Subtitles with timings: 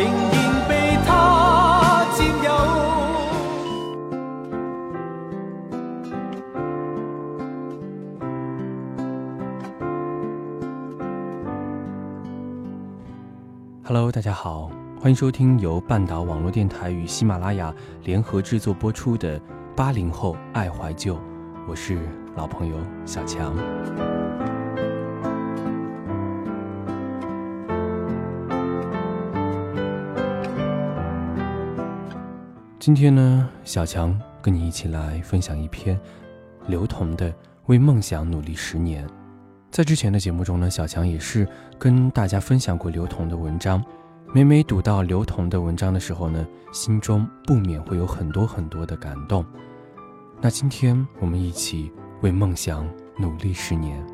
[0.00, 2.50] 仍然被他占有。
[13.84, 17.74] Hello，大家好，欢迎收听由半岛网络电台与喜马拉雅
[18.04, 19.38] 联合制作播出的。
[19.76, 21.18] 八零后爱怀旧，
[21.68, 21.98] 我是
[22.36, 23.54] 老朋友小强。
[32.90, 35.96] 今天呢，小强跟你一起来分享一篇
[36.66, 37.30] 刘同的
[37.66, 39.06] 《为梦想努力十年》。
[39.70, 41.46] 在之前的节目中呢，小强也是
[41.78, 43.80] 跟大家分享过刘同的文章。
[44.34, 49.46] 每每读到刘同的文章的时候呢，心中不免会有很多很多的感动。
[50.40, 52.84] 那今天我们一起为梦想
[53.16, 54.04] 努力十年。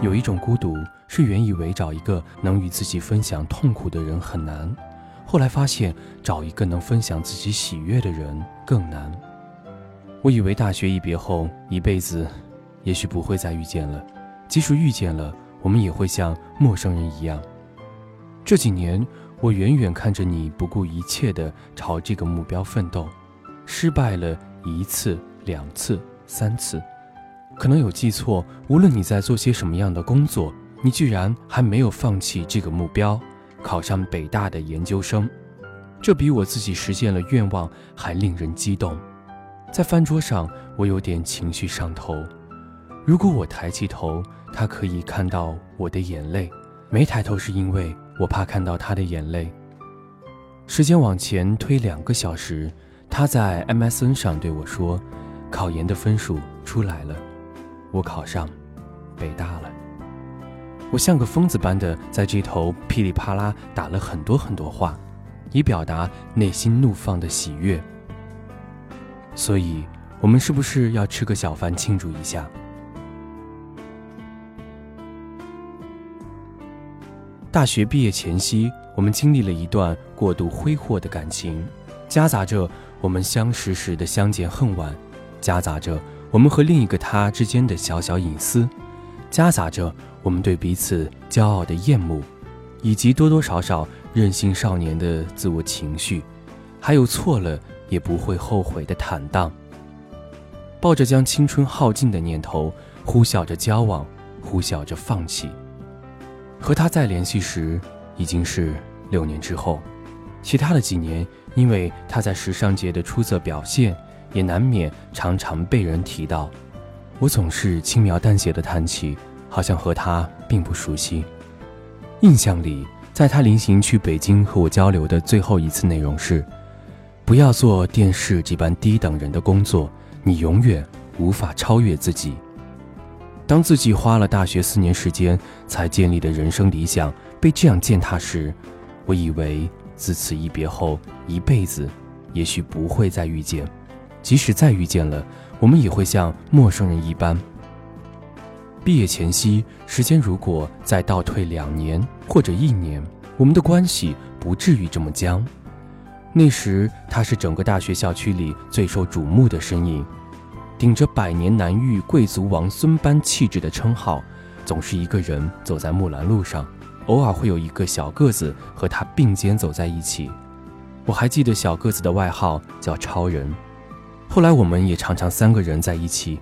[0.00, 0.76] 有一种孤独，
[1.08, 4.72] 是原以为找一个能与自己分享痛苦的人很难，
[5.26, 9.10] 后来发现找一个能分享自己喜悦的人更难。
[10.22, 12.24] 我以为大学一别后，一辈子
[12.84, 14.00] 也许不会再遇见了。
[14.46, 17.42] 即使遇见了，我们也会像陌生人一样。
[18.44, 19.04] 这几年，
[19.40, 23.08] 我远远看着你不顾一切地朝这个目标奋斗，
[23.66, 26.80] 失败了一次、两次、三次，
[27.58, 28.44] 可能有记错。
[28.68, 33.20] 无论你在做些什么样的工作，你居然还没有放弃这个目标，
[33.62, 35.28] 考上北大的研究生。
[36.00, 38.96] 这比我自己实现了愿望还令人激动。
[39.72, 42.24] 在饭桌上，我有点情绪上头。
[43.04, 44.22] 如果我抬起头，
[44.52, 46.48] 他可以看到我的眼泪；
[46.88, 49.52] 没抬头是因为我怕看到他的眼泪。
[50.66, 52.70] 时间往前推两个小时，
[53.10, 55.00] 他在 MSN 上对我说
[55.50, 57.16] ：“考研的分数出来了，
[57.90, 58.48] 我考上
[59.16, 59.70] 北大了。”
[60.90, 64.98] 我像个疯子般的在这头噼里啪啦打了很多很多话，
[65.52, 67.82] 以表达内心怒放的喜悦。
[69.34, 69.84] 所以，
[70.20, 72.48] 我们是不是要吃个小饭庆祝一下？
[77.52, 81.66] 大学毕业前夕，我们经历了一段过度挥霍的感情，
[82.08, 82.68] 夹杂着
[83.00, 84.94] 我们相识时的相见恨晚，
[85.40, 86.00] 夹杂着
[86.30, 88.68] 我们和另一个他之间的小小隐私，
[89.30, 92.20] 夹杂着我们对彼此骄傲的厌恶，
[92.82, 96.22] 以及多多少少任性少年的自我情绪，
[96.80, 99.50] 还有错了也不会后悔的坦荡。
[100.80, 102.72] 抱着将青春耗尽的念头，
[103.04, 104.06] 呼啸着交往，
[104.42, 105.48] 呼啸着放弃。
[106.60, 107.80] 和他再联系时，
[108.16, 108.74] 已经是
[109.10, 109.80] 六年之后。
[110.40, 113.96] 其他的几年，因为他在时尚界的出色表现，
[114.32, 116.50] 也难免常常被人提到。
[117.18, 119.16] 我总是轻描淡写的谈起，
[119.48, 121.24] 好像和他并不熟悉。
[122.20, 126.44] 印象里，在他临行去北京和我交流的最后一次内容是：
[127.24, 129.90] 不要做电视这般低等人的工作，
[130.22, 130.86] 你永远
[131.18, 132.34] 无法超越自己。
[133.46, 138.52] 当自己花了大学四年时间才建立的人生理想被这样践踏时，
[139.06, 141.88] 我以为自此一别后一辈子，
[142.32, 143.66] 也许不会再遇见。
[144.22, 145.24] 即使再遇见了，
[145.60, 147.38] 我们也会像陌生人一般。
[148.84, 153.02] 毕业前夕，时间如果再倒退两年或者一年，
[153.36, 155.44] 我们的关系不至于这么僵。
[156.32, 160.04] 那时，他是整个大学校区里最受瞩目的身影。
[160.78, 164.22] 顶着百年难遇贵族王孙般气质的称号，
[164.64, 166.64] 总是一个人走在木兰路上，
[167.06, 170.30] 偶尔会有一个小个子和他并肩走在一起。
[171.04, 173.52] 我还记得小个子的外号叫超人。
[174.28, 176.38] 后来我们也常常三个人在一起，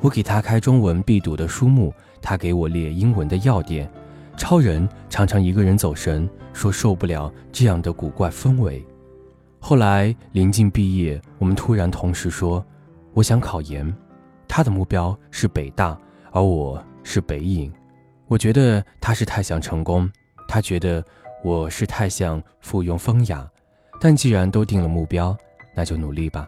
[0.00, 3.90] 我给他开中文必读的书目，他给我列英文的要点。
[4.36, 8.84] 超人常常一个人走神，说受不了这样的古怪氛围。
[9.58, 12.64] 后来临近毕业，我们突然同时说。
[13.12, 13.92] 我想考研，
[14.46, 15.98] 他的目标是北大，
[16.30, 17.70] 而我是北影。
[18.28, 20.08] 我觉得他是太想成功，
[20.46, 21.04] 他觉得
[21.42, 23.50] 我是太想附庸风雅。
[24.00, 25.36] 但既然都定了目标，
[25.74, 26.46] 那就努力吧。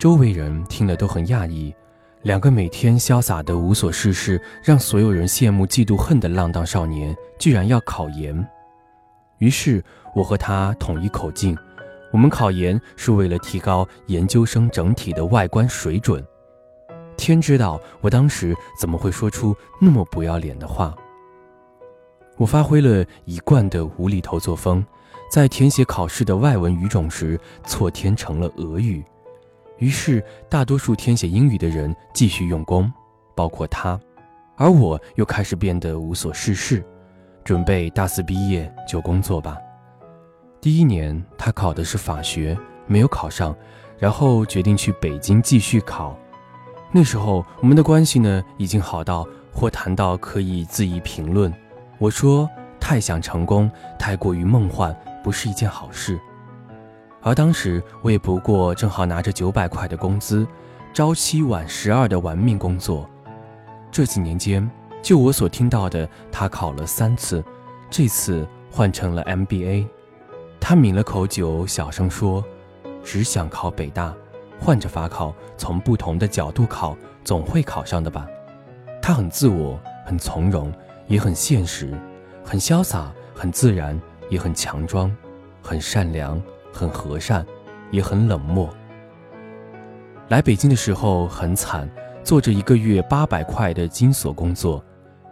[0.00, 1.74] 周围人听了都很讶异。
[2.22, 8.48] 两个每天潇洒的无所事事，让所有人羡慕嫉妒恨的浪荡少年，居然要考研。
[9.40, 9.84] 于是，
[10.16, 11.54] 我和他统一口径：
[12.10, 16.26] 我们考研是为了提高研究生整体的外观水准。
[17.18, 20.96] 天知道我当时怎么会说出那么不要脸的话。
[22.38, 24.82] 我发挥了一贯的无厘头作风，
[25.30, 29.04] 在填写考试的外文语种时，错填成了俄语。
[29.80, 32.90] 于是，大多数填写英语的人继续用功，
[33.34, 33.98] 包括他，
[34.56, 36.84] 而我又开始变得无所事事，
[37.42, 39.56] 准备大四毕业就工作吧。
[40.60, 42.56] 第一年，他考的是法学，
[42.86, 43.56] 没有考上，
[43.98, 46.14] 然后决定去北京继续考。
[46.92, 51.50] 那时候，我们的关系呢，已经好到或谈到可以自意评论。
[51.98, 52.46] 我说，
[52.78, 54.94] 太想成功，太过于梦幻，
[55.24, 56.20] 不是一件好事。
[57.22, 60.46] 而当时我也不过正好拿着九百块的工资，
[60.92, 63.08] 朝七晚十二的玩命工作。
[63.90, 64.68] 这几年间，
[65.02, 67.44] 就我所听到的，他考了三次，
[67.90, 69.86] 这次换成了 MBA。
[70.58, 72.44] 他抿了口酒，小声说
[73.02, 74.14] ：“只想考北大，
[74.58, 78.26] 换着法考，从不同的角度考，总会考上的吧。”
[79.02, 80.72] 他很自我，很从容，
[81.06, 81.92] 也很现实，
[82.44, 85.14] 很潇洒，很自然，也很强装，
[85.62, 86.40] 很善良。
[86.72, 87.44] 很和善，
[87.90, 88.68] 也很冷漠。
[90.28, 91.90] 来北京的时候很惨，
[92.22, 94.84] 做着一个月八百块的金锁工作。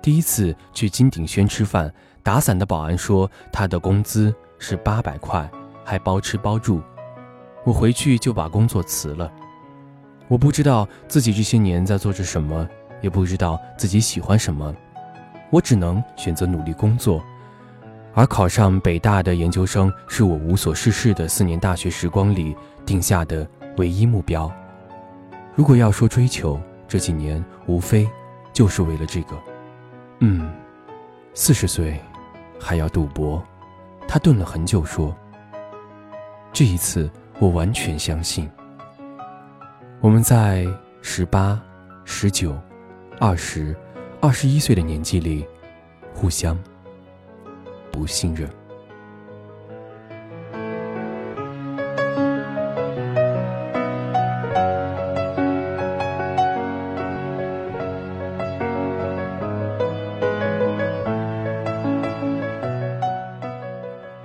[0.02, 1.93] 第一次去金鼎轩吃饭，
[2.23, 5.49] 打伞的保安说他的工资是八百块，
[5.85, 6.82] 还包吃包住。
[7.64, 9.31] 我回去就把工作辞了。
[10.29, 12.67] 我不知道自己这些年在做着什么，
[13.00, 14.75] 也不知道自己喜欢什么，
[15.50, 17.23] 我只能选择努力工作。
[18.15, 24.51] 而考上北大的研究生是我无所事事的四年大学时光里定下的唯一目标。
[25.55, 28.09] 如果要说追求，这几年无非
[28.53, 29.37] 就是为了这个。
[30.21, 30.51] 嗯，
[31.35, 32.01] 四十岁
[32.59, 33.43] 还要赌博？
[34.09, 35.15] 他顿了很久说
[36.53, 38.51] ：“这一次我完全相信。”
[40.01, 40.67] 我们在
[41.03, 41.61] 十八、
[42.05, 42.57] 十九、
[43.21, 43.77] 二十、
[44.21, 45.47] 二十一岁的年纪里，
[46.15, 46.59] 互相。
[47.90, 48.49] 不信任。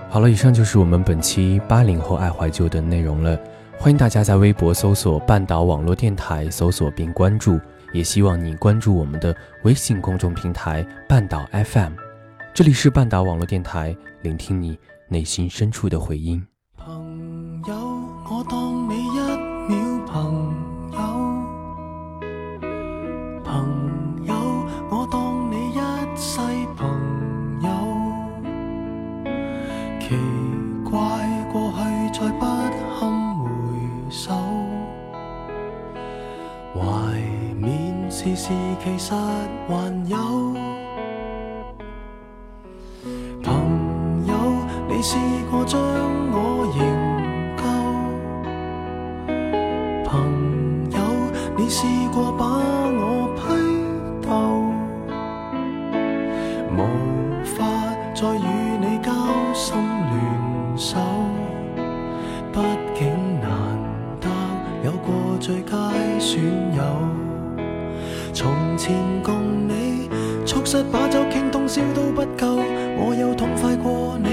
[0.10, 3.38] 好了，以上就是我们本期八零后爱怀旧的内容了。
[3.80, 7.60] 欢迎大家在微博搜索“半岛网络电台”，搜索并关注。
[7.92, 12.13] 也希望你关注我们的微信公众平台“半岛 FM”。
[12.56, 14.78] 这里是半岛网络电台，聆听你
[15.08, 16.46] 内心深处的回音。
[16.78, 17.74] 朋友，
[18.30, 19.18] 我当你一
[19.68, 20.54] 秒朋
[20.92, 21.00] 友；
[23.44, 24.36] 朋友，
[24.92, 25.80] 我当你一
[26.16, 26.40] 世
[26.78, 26.88] 朋
[27.64, 27.70] 友。
[30.00, 30.16] 奇
[30.88, 31.02] 怪，
[31.52, 31.80] 过去
[32.20, 32.46] 再不
[33.00, 33.48] 堪回
[34.12, 34.32] 首，
[36.76, 36.80] 怀
[37.58, 38.54] 缅时事
[38.84, 39.12] 其实
[39.68, 40.63] 还有。
[51.84, 53.42] 试过把我批
[54.26, 54.32] 斗，
[56.78, 56.80] 无
[57.44, 57.58] 法
[58.16, 58.48] 再与
[58.80, 59.12] 你交
[59.54, 60.98] 心联手，
[62.54, 62.60] 毕
[62.96, 63.10] 竟
[63.42, 63.52] 难
[64.22, 64.30] 得
[64.86, 65.76] 有过最佳
[66.20, 66.42] 损
[66.74, 66.82] 友，
[68.32, 70.10] 从前共你
[70.46, 72.64] 促膝把酒倾通宵都不够，
[72.98, 74.33] 我有痛快过你。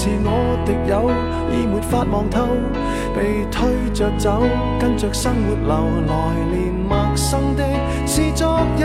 [0.00, 1.10] 是我敌友，
[1.50, 2.46] 已没法望透，
[3.16, 4.44] 被推着走，
[4.78, 5.74] 跟着生活流，
[6.06, 6.14] 来
[6.54, 7.64] 年陌生的，
[8.06, 8.84] 是昨日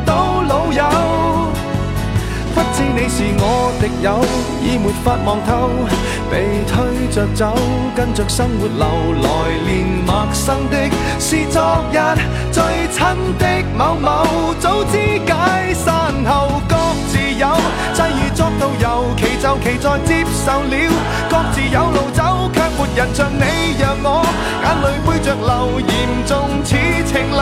[4.01, 4.19] 友，
[4.61, 5.69] 已没法望透，
[6.29, 7.55] 被推着走，
[7.95, 8.85] 跟着生活流
[9.21, 9.27] 来
[9.65, 10.77] 年陌生的
[11.19, 11.97] 是昨日
[12.51, 12.99] 最亲
[13.37, 13.45] 的
[13.77, 16.75] 某某，早知解散后各
[17.07, 17.47] 自有，
[17.93, 20.75] 际遇作導遊，其就其在接受了，
[21.29, 23.43] 各自有路走，却没人像你
[23.79, 24.23] 让我
[24.63, 25.91] 眼泪背着流，严
[26.25, 26.31] 重
[26.63, 27.41] 似情侣